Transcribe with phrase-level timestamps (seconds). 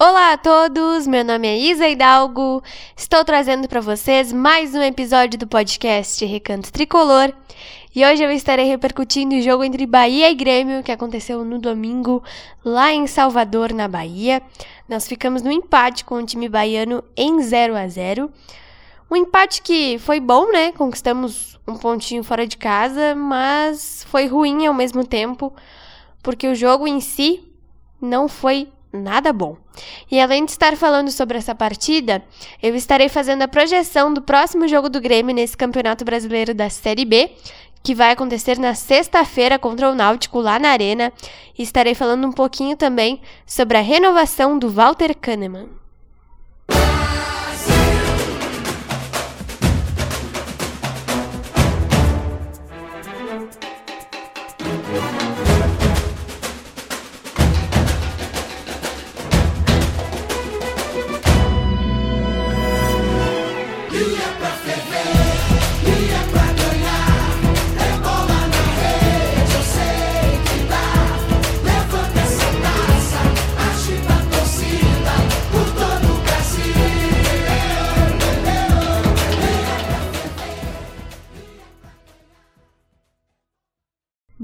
[0.00, 2.62] Olá a todos, meu nome é Isa Hidalgo.
[2.96, 7.32] Estou trazendo para vocês mais um episódio do podcast Recanto Tricolor.
[7.92, 12.22] E hoje eu estarei repercutindo o jogo entre Bahia e Grêmio, que aconteceu no domingo
[12.64, 14.40] lá em Salvador, na Bahia.
[14.88, 18.30] Nós ficamos no empate com o time baiano em 0 a 0.
[19.10, 20.70] Um empate que foi bom, né?
[20.70, 25.52] Conquistamos um pontinho fora de casa, mas foi ruim ao mesmo tempo,
[26.22, 27.42] porque o jogo em si
[28.00, 29.56] não foi nada bom.
[30.10, 32.22] E além de estar falando sobre essa partida,
[32.62, 37.04] eu estarei fazendo a projeção do próximo jogo do Grêmio nesse Campeonato Brasileiro da Série
[37.04, 37.30] B,
[37.82, 41.12] que vai acontecer na sexta-feira contra o Náutico lá na Arena,
[41.56, 45.68] e estarei falando um pouquinho também sobre a renovação do Walter Kahneman.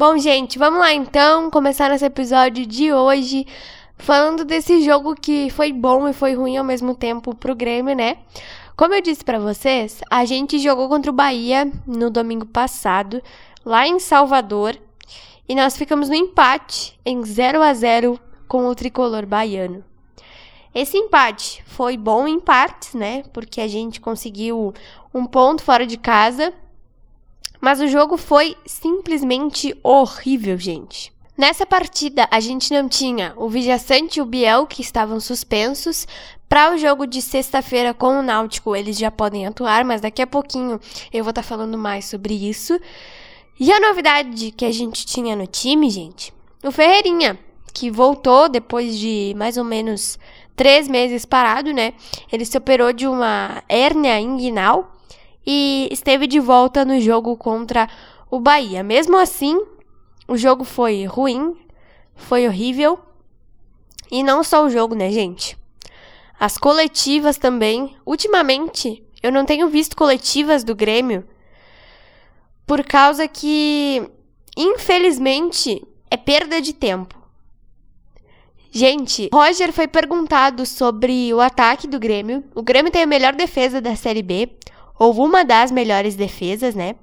[0.06, 3.46] Bom, gente, vamos lá então começar nosso episódio de hoje
[3.96, 8.18] falando desse jogo que foi bom e foi ruim ao mesmo tempo pro Grêmio, né?
[8.76, 13.22] Como eu disse para vocês, a gente jogou contra o Bahia no domingo passado,
[13.64, 14.76] lá em Salvador,
[15.48, 19.82] e nós ficamos no empate em 0 a 0 com o tricolor baiano.
[20.74, 23.22] Esse empate foi bom em partes, né?
[23.32, 24.74] Porque a gente conseguiu
[25.14, 26.52] um ponto fora de casa
[27.60, 31.12] mas o jogo foi simplesmente horrível, gente.
[31.36, 36.06] Nessa partida, a gente não tinha o Vijaçante e o Biel, que estavam suspensos.
[36.48, 40.26] Para o jogo de sexta-feira com o Náutico, eles já podem atuar, mas daqui a
[40.26, 40.80] pouquinho
[41.12, 42.78] eu vou estar tá falando mais sobre isso.
[43.58, 46.32] E a novidade que a gente tinha no time, gente,
[46.62, 47.38] o Ferreirinha,
[47.72, 50.18] que voltou depois de mais ou menos
[50.54, 51.94] três meses parado, né?
[52.30, 54.94] Ele se operou de uma hérnia inguinal
[55.46, 57.88] e esteve de volta no jogo contra
[58.30, 58.82] o Bahia.
[58.82, 59.60] Mesmo assim,
[60.26, 61.56] o jogo foi ruim,
[62.14, 62.98] foi horrível.
[64.10, 65.56] E não só o jogo, né, gente?
[66.38, 67.96] As coletivas também.
[68.06, 71.26] Ultimamente, eu não tenho visto coletivas do Grêmio
[72.66, 74.08] por causa que,
[74.56, 77.22] infelizmente, é perda de tempo.
[78.70, 82.42] Gente, Roger foi perguntado sobre o ataque do Grêmio.
[82.54, 84.50] O Grêmio tem a melhor defesa da Série B
[84.98, 86.96] houve uma das melhores defesas, né?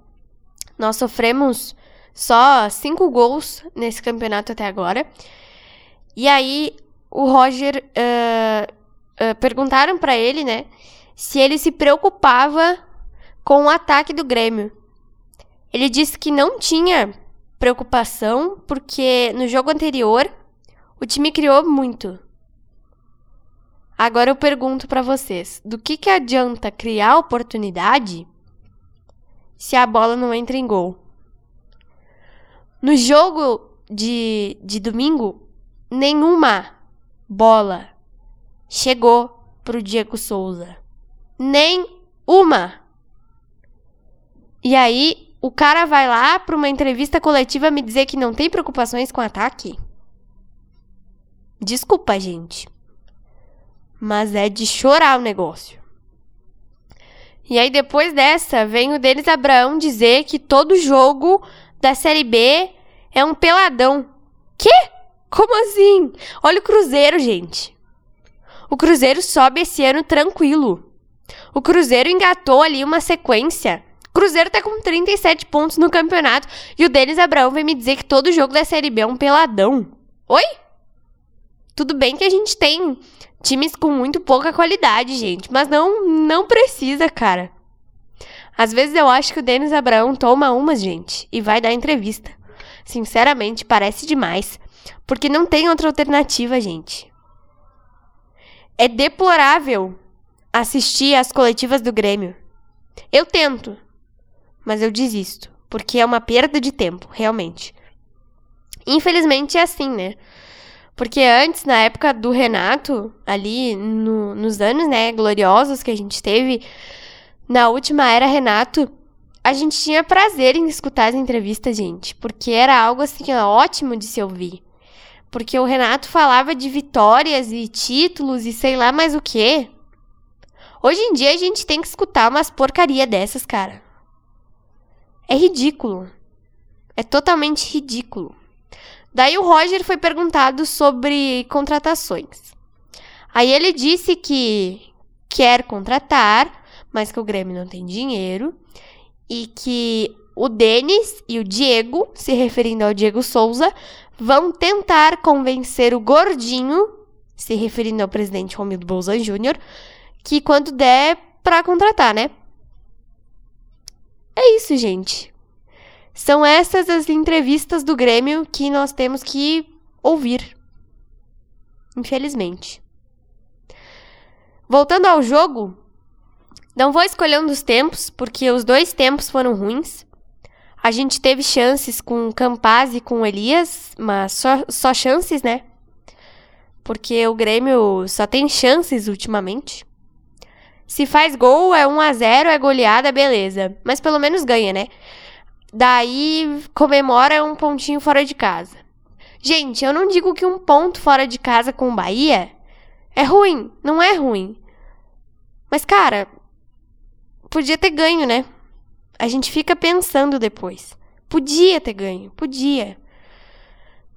[0.77, 1.75] Nós sofremos
[2.13, 5.05] só cinco gols nesse campeonato até agora.
[6.15, 6.75] E aí
[7.09, 10.65] o Roger uh, uh, perguntaram para ele, né,
[11.15, 12.77] se ele se preocupava
[13.43, 14.71] com o ataque do Grêmio.
[15.73, 17.13] Ele disse que não tinha
[17.59, 20.29] preocupação porque no jogo anterior
[20.99, 22.19] o time criou muito.
[24.03, 28.27] Agora eu pergunto para vocês: do que, que adianta criar oportunidade
[29.55, 30.97] se a bola não entra em gol?
[32.81, 35.47] No jogo de, de domingo,
[35.87, 36.71] nenhuma
[37.29, 37.89] bola
[38.67, 40.77] chegou pro Diego Souza.
[41.37, 41.85] Nem
[42.25, 42.81] uma.
[44.63, 48.49] E aí, o cara vai lá para uma entrevista coletiva me dizer que não tem
[48.49, 49.77] preocupações com ataque?
[51.63, 52.67] Desculpa, gente
[54.01, 55.79] mas é de chorar o negócio.
[57.47, 61.45] E aí depois dessa, vem o Denis Abraão dizer que todo jogo
[61.79, 62.71] da Série B
[63.13, 64.07] é um peladão.
[64.57, 64.73] Quê?
[65.29, 66.11] Como assim?
[66.41, 67.77] Olha o Cruzeiro, gente.
[68.71, 70.91] O Cruzeiro sobe esse ano tranquilo.
[71.53, 73.83] O Cruzeiro engatou ali uma sequência.
[74.09, 76.47] O Cruzeiro tá com 37 pontos no campeonato
[76.77, 79.15] e o Denis Abraão vem me dizer que todo jogo da Série B é um
[79.15, 79.87] peladão.
[80.27, 80.43] Oi?
[81.75, 82.97] Tudo bem que a gente tem
[83.41, 85.51] times com muito pouca qualidade, gente.
[85.51, 87.51] Mas não, não precisa, cara.
[88.57, 92.31] Às vezes eu acho que o Denis Abraão toma umas, gente, e vai dar entrevista.
[92.85, 94.59] Sinceramente, parece demais.
[95.07, 97.11] Porque não tem outra alternativa, gente.
[98.77, 99.97] É deplorável
[100.51, 102.35] assistir às coletivas do Grêmio.
[103.11, 103.77] Eu tento,
[104.65, 105.49] mas eu desisto.
[105.69, 107.73] Porque é uma perda de tempo, realmente.
[108.85, 110.15] Infelizmente é assim, né?
[111.01, 116.21] Porque antes, na época do Renato, ali no, nos anos, né, gloriosos que a gente
[116.21, 116.61] teve,
[117.49, 118.87] na última era Renato,
[119.43, 122.13] a gente tinha prazer em escutar as entrevistas, gente.
[122.13, 124.61] Porque era algo, assim, ótimo de se ouvir.
[125.31, 129.71] Porque o Renato falava de vitórias e títulos e sei lá mais o quê.
[130.83, 133.81] Hoje em dia a gente tem que escutar umas porcaria dessas, cara.
[135.27, 136.07] É ridículo.
[136.95, 138.35] É totalmente ridículo.
[139.13, 142.53] Daí o Roger foi perguntado sobre contratações.
[143.33, 144.81] Aí ele disse que
[145.27, 148.53] quer contratar, mas que o Grêmio não tem dinheiro
[149.29, 153.73] e que o Denis e o Diego, se referindo ao Diego Souza,
[154.17, 156.87] vão tentar convencer o gordinho,
[157.35, 159.57] se referindo ao presidente Romildo Bolzan Júnior,
[160.23, 162.29] que quando der para contratar, né?
[164.35, 165.33] É isso, gente.
[166.13, 169.65] São essas as entrevistas do Grêmio que nós temos que
[170.01, 170.55] ouvir.
[171.95, 172.81] Infelizmente.
[174.67, 175.77] Voltando ao jogo,
[176.75, 180.05] não vou escolher um dos tempos, porque os dois tempos foram ruins.
[180.81, 185.63] A gente teve chances com Campaz e com Elias, mas só, só chances, né?
[186.83, 189.85] Porque o Grêmio só tem chances ultimamente.
[190.87, 193.77] Se faz gol, é 1 a 0 é goleada, beleza.
[193.83, 194.87] Mas pelo menos ganha, né?
[195.73, 198.77] Daí comemora um pontinho fora de casa.
[199.41, 202.51] Gente, eu não digo que um ponto fora de casa com o Bahia
[203.15, 203.71] é ruim.
[203.83, 204.57] Não é ruim.
[205.69, 206.27] Mas, cara,
[207.49, 208.45] podia ter ganho, né?
[209.17, 210.97] A gente fica pensando depois.
[211.29, 212.97] Podia ter ganho, podia.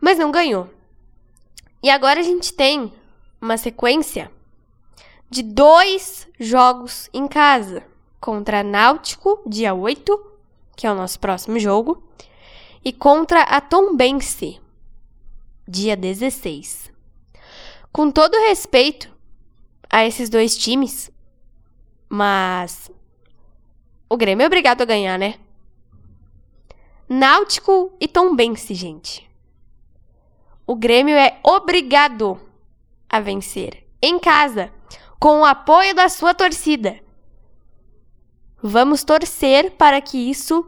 [0.01, 0.69] Mas não ganhou.
[1.83, 2.93] E agora a gente tem
[3.41, 4.31] uma sequência
[5.31, 7.85] de dois jogos em casa.
[8.21, 10.34] Contra Náutico, dia 8,
[10.77, 12.03] que é o nosso próximo jogo,
[12.85, 14.61] e contra a Tombense,
[15.67, 16.93] dia 16.
[17.93, 19.11] Com todo respeito
[19.89, 21.11] a esses dois times,
[22.09, 22.91] mas
[24.09, 25.35] o Grêmio é obrigado a ganhar, né?
[27.09, 29.29] Náutico e Tombense, gente.
[30.67, 32.41] O Grêmio é obrigado
[33.09, 34.73] a vencer em casa,
[35.19, 37.04] com o apoio da sua torcida.
[38.67, 40.67] Vamos torcer para que isso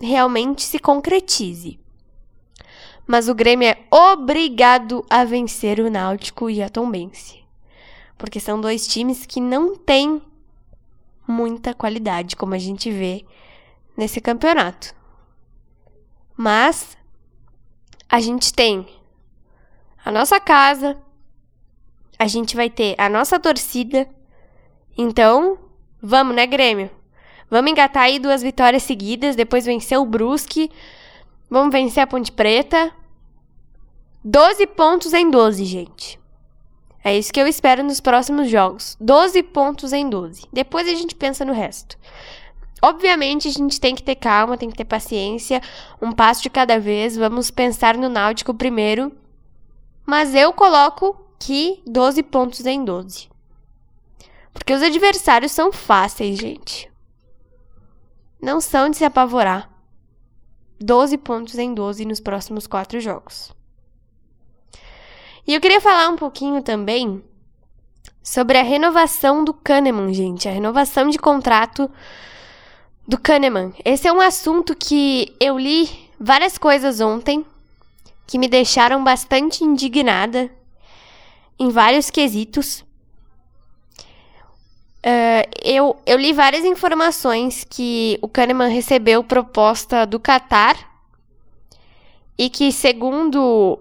[0.00, 1.78] realmente se concretize.
[3.06, 7.44] Mas o Grêmio é obrigado a vencer o Náutico e a Tombense.
[8.16, 10.22] Porque são dois times que não têm
[11.26, 13.26] muita qualidade, como a gente vê
[13.94, 14.94] nesse campeonato.
[16.34, 16.96] Mas
[18.08, 18.88] a gente tem
[20.02, 20.96] a nossa casa,
[22.18, 24.08] a gente vai ter a nossa torcida.
[24.96, 25.58] Então,
[26.00, 26.96] vamos, né, Grêmio?
[27.50, 30.70] Vamos engatar aí duas vitórias seguidas, depois vencer o Brusque.
[31.50, 32.92] Vamos vencer a Ponte Preta.
[34.22, 36.20] 12 pontos em 12, gente.
[37.02, 38.96] É isso que eu espero nos próximos jogos.
[39.00, 40.46] 12 pontos em 12.
[40.52, 41.96] Depois a gente pensa no resto.
[42.82, 45.62] Obviamente, a gente tem que ter calma, tem que ter paciência,
[46.00, 47.16] um passo de cada vez.
[47.16, 49.10] Vamos pensar no Náutico primeiro.
[50.04, 53.28] Mas eu coloco que 12 pontos em 12.
[54.52, 56.90] Porque os adversários são fáceis, gente.
[58.40, 59.70] Não são de se apavorar.
[60.80, 63.52] 12 pontos em 12 nos próximos quatro jogos.
[65.46, 67.24] E eu queria falar um pouquinho também
[68.22, 70.48] sobre a renovação do Kahneman, gente.
[70.48, 71.90] A renovação de contrato
[73.06, 73.72] do Kahneman.
[73.84, 75.88] Esse é um assunto que eu li
[76.20, 77.44] várias coisas ontem
[78.26, 80.50] que me deixaram bastante indignada
[81.58, 82.84] em vários quesitos.
[85.62, 90.76] Eu, eu li várias informações que o Kahneman recebeu proposta do Qatar
[92.36, 93.78] e que, segundo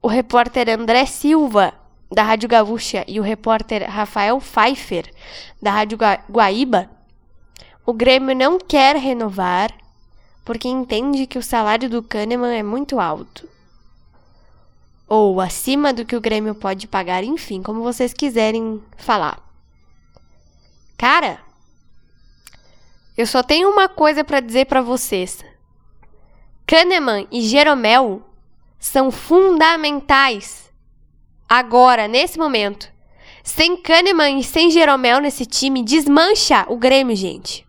[0.00, 1.74] o repórter André Silva,
[2.10, 5.10] da Rádio Gaúcha, e o repórter Rafael Pfeiffer,
[5.60, 5.98] da Rádio
[6.30, 6.88] Guaíba,
[7.84, 9.72] o Grêmio não quer renovar
[10.44, 13.46] porque entende que o salário do Kahneman é muito alto.
[15.06, 19.47] Ou acima do que o Grêmio pode pagar, enfim, como vocês quiserem falar.
[20.98, 21.40] Cara,
[23.16, 25.44] eu só tenho uma coisa para dizer para vocês.
[26.66, 28.22] Kahneman e Jeromel
[28.78, 30.70] são fundamentais
[31.48, 32.92] agora, nesse momento.
[33.44, 37.66] Sem Kahneman e sem Jeromel nesse time, desmancha o Grêmio, gente.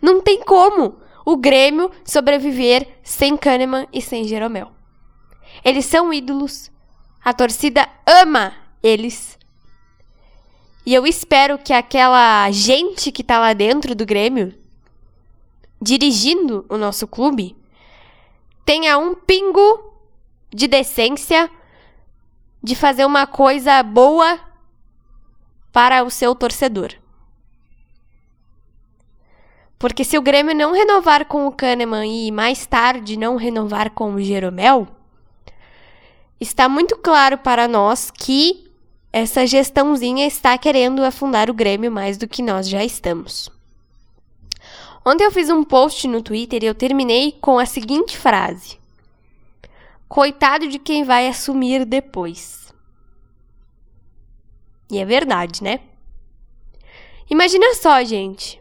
[0.00, 4.70] Não tem como o Grêmio sobreviver sem Kahneman e sem Jeromel.
[5.64, 6.70] Eles são ídolos.
[7.24, 9.39] A torcida ama eles.
[10.90, 14.52] E eu espero que aquela gente que tá lá dentro do Grêmio,
[15.80, 17.56] dirigindo o nosso clube,
[18.64, 19.94] tenha um pingo
[20.52, 21.48] de decência
[22.60, 24.40] de fazer uma coisa boa
[25.70, 26.92] para o seu torcedor.
[29.78, 34.14] Porque se o Grêmio não renovar com o Kahneman e mais tarde não renovar com
[34.14, 34.88] o Jeromel,
[36.40, 38.68] está muito claro para nós que
[39.12, 43.50] essa gestãozinha está querendo afundar o Grêmio mais do que nós já estamos.
[45.04, 48.78] Ontem eu fiz um post no Twitter e eu terminei com a seguinte frase:
[50.08, 52.72] Coitado de quem vai assumir depois.
[54.90, 55.80] E é verdade, né?
[57.28, 58.60] Imagina só, gente.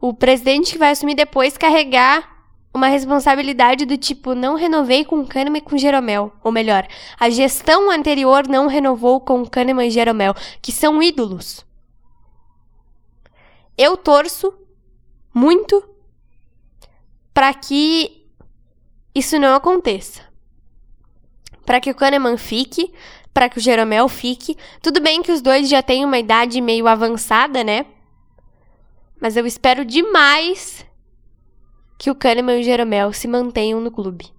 [0.00, 2.29] O presidente que vai assumir depois carregar
[2.72, 6.86] uma responsabilidade do tipo não renovei com Kahneman e com Jeromel, ou melhor,
[7.18, 11.64] a gestão anterior não renovou com Kahneman e Jeromel, que são ídolos.
[13.76, 14.54] Eu torço
[15.34, 15.82] muito
[17.34, 18.26] para que
[19.14, 20.22] isso não aconteça.
[21.64, 22.92] Para que o Kahneman fique,
[23.32, 24.56] para que o Jeromel fique.
[24.82, 27.86] Tudo bem que os dois já têm uma idade meio avançada, né?
[29.20, 30.84] Mas eu espero demais
[32.00, 34.32] que o Kahneman e o Jeromel se mantenham no clube.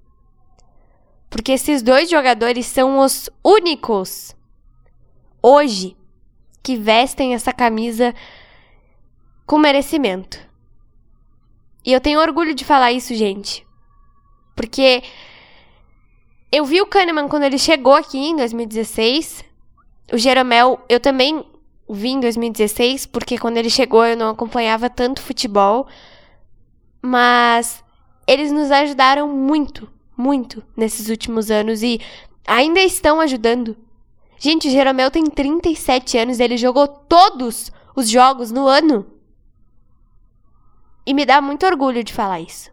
[1.30, 4.36] Porque esses dois jogadores são os únicos
[5.44, 5.96] hoje
[6.63, 8.15] que vestem essa camisa
[9.46, 10.39] com merecimento.
[11.86, 13.63] E eu tenho orgulho de falar isso, gente.
[14.56, 15.03] Porque
[16.51, 19.46] eu vi o Kahneman quando ele chegou aqui em 2016.
[20.12, 21.46] O Jeromel, eu também
[21.88, 25.88] vi em 2016, porque quando ele chegou eu não acompanhava tanto futebol.
[27.01, 27.84] Mas
[28.27, 32.00] eles nos ajudaram muito, muito nesses últimos anos e
[32.46, 33.75] ainda estão ajudando.
[34.38, 39.05] Gente, o Jeromel tem 37 anos, ele jogou todos os jogos no ano.
[41.05, 42.72] E me dá muito orgulho de falar isso.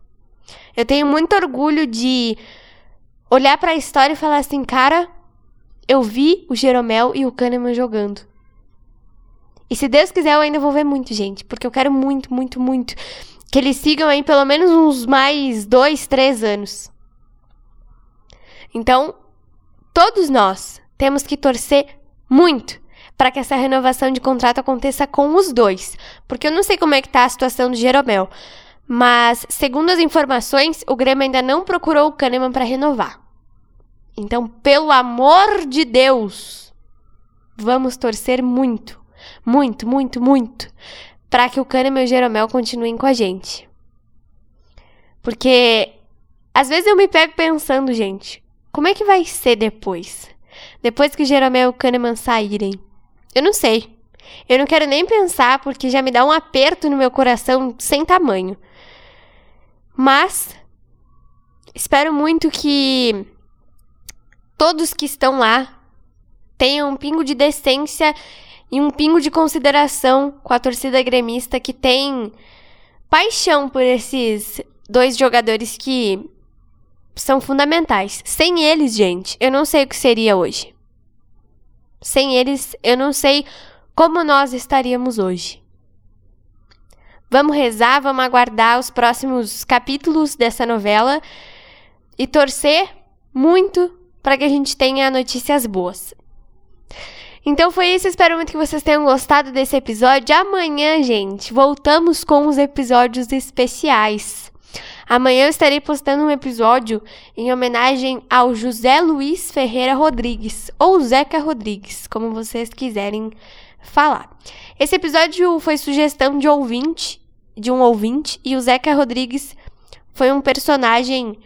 [0.77, 2.37] Eu tenho muito orgulho de
[3.31, 5.09] olhar para a história e falar assim, cara,
[5.87, 8.21] eu vi o Jeromel e o Kahneman jogando.
[9.71, 12.59] E se Deus quiser, eu ainda vou ver muito, gente, porque eu quero muito, muito,
[12.61, 12.95] muito
[13.51, 16.91] que eles sigam aí pelo menos uns mais dois, três anos.
[18.75, 19.15] Então,
[19.93, 22.79] todos nós temos que torcer muito
[23.17, 25.97] para que essa renovação de contrato aconteça com os dois.
[26.29, 28.29] Porque eu não sei como é que tá a situação do Jeromel.
[28.87, 33.21] Mas, segundo as informações, o Grêmio ainda não procurou o Kahneman para renovar.
[34.17, 36.73] Então, pelo amor de Deus,
[37.57, 39.01] vamos torcer muito,
[39.45, 40.73] muito, muito, muito
[41.31, 43.69] para que o Kahneman e o Jeromel continuem com a gente.
[45.23, 45.93] Porque
[46.55, 48.43] às vezes eu me pego pensando, gente,
[48.73, 50.29] como é que vai ser depois?
[50.83, 52.73] Depois que o Jeromel e o Kahneman saírem?
[53.35, 53.97] Eu não sei.
[54.49, 58.05] Eu não quero nem pensar porque já me dá um aperto no meu coração sem
[58.05, 58.57] tamanho.
[59.97, 60.55] Mas
[61.75, 63.27] espero muito que
[64.57, 65.79] todos que estão lá
[66.57, 68.15] tenham um pingo de decência
[68.71, 72.33] e um pingo de consideração com a torcida gremista que tem
[73.09, 76.29] paixão por esses dois jogadores que
[77.15, 78.23] são fundamentais.
[78.25, 80.75] Sem eles, gente, eu não sei o que seria hoje.
[82.01, 83.45] Sem eles, eu não sei
[83.95, 85.63] como nós estaríamos hoje.
[87.31, 91.21] Vamos rezar, vamos aguardar os próximos capítulos dessa novela
[92.17, 92.89] e torcer
[93.35, 96.15] muito para que a gente tenha notícias boas.
[97.45, 100.35] Então foi isso, espero muito que vocês tenham gostado desse episódio.
[100.37, 104.53] Amanhã, gente, voltamos com os episódios especiais.
[105.09, 107.03] Amanhã eu estarei postando um episódio
[107.37, 113.31] em homenagem ao José Luiz Ferreira Rodrigues, ou Zeca Rodrigues, como vocês quiserem
[113.81, 114.29] falar.
[114.79, 117.21] Esse episódio foi sugestão de ouvinte,
[117.57, 119.57] de um ouvinte, e o Zeca Rodrigues
[120.13, 121.39] foi um personagem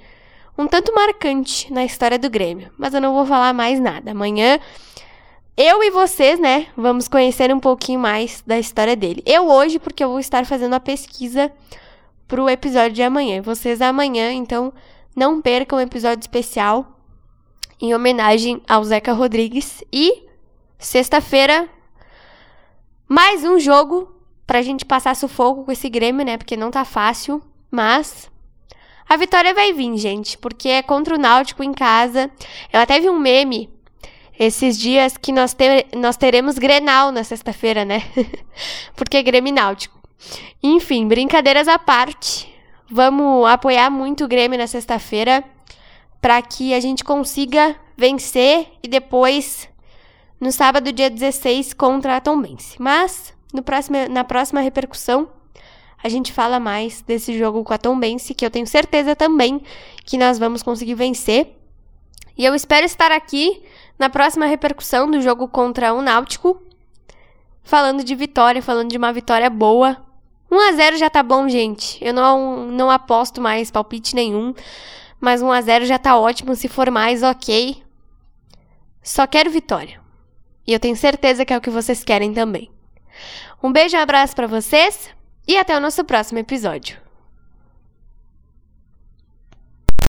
[0.57, 2.71] um tanto marcante na história do Grêmio.
[2.77, 4.11] Mas eu não vou falar mais nada.
[4.11, 4.59] Amanhã
[5.57, 9.23] eu e vocês, né, vamos conhecer um pouquinho mais da história dele.
[9.27, 11.53] Eu hoje, porque eu vou estar fazendo a pesquisa
[12.27, 13.43] pro episódio de amanhã.
[13.43, 14.73] Vocês amanhã, então
[15.15, 16.99] não percam o episódio especial
[17.81, 19.85] em homenagem ao Zeca Rodrigues.
[19.93, 20.25] E
[20.79, 21.69] sexta-feira,
[23.07, 24.11] mais um jogo
[24.47, 26.39] pra gente passar sufoco com esse Grêmio, né?
[26.39, 28.31] Porque não tá fácil, mas
[29.07, 32.31] a vitória vai vir, gente, porque é contra o Náutico em casa.
[32.73, 33.69] Eu até vi um meme
[34.39, 35.57] esses dias que nós,
[35.97, 38.03] nós teremos Grenal na sexta-feira, né?
[38.97, 40.01] Porque é Grêmio Náutico.
[40.63, 42.53] Enfim, brincadeiras à parte.
[42.91, 45.45] Vamos apoiar muito o Grêmio na sexta-feira
[46.21, 49.69] para que a gente consiga vencer e depois
[50.41, 52.81] no sábado, dia 16, contra a Tombense.
[52.81, 55.29] Mas no próximo, na próxima repercussão
[56.03, 59.63] a gente fala mais desse jogo com a Tombense, que eu tenho certeza também
[60.05, 61.57] que nós vamos conseguir vencer.
[62.37, 63.63] E eu espero estar aqui
[63.99, 66.61] na próxima repercussão do jogo contra o Náutico,
[67.63, 69.97] falando de vitória, falando de uma vitória boa.
[70.51, 72.03] 1 a 0 já tá bom, gente.
[72.05, 74.55] Eu não, não aposto mais palpite nenhum,
[75.21, 76.55] mas 1 a 0 já tá ótimo.
[76.55, 77.83] Se for mais, ok.
[79.03, 80.01] Só quero vitória.
[80.67, 82.71] E eu tenho certeza que é o que vocês querem também.
[83.63, 85.11] Um beijo e um abraço para vocês
[85.47, 87.02] e até o nosso próximo episódio.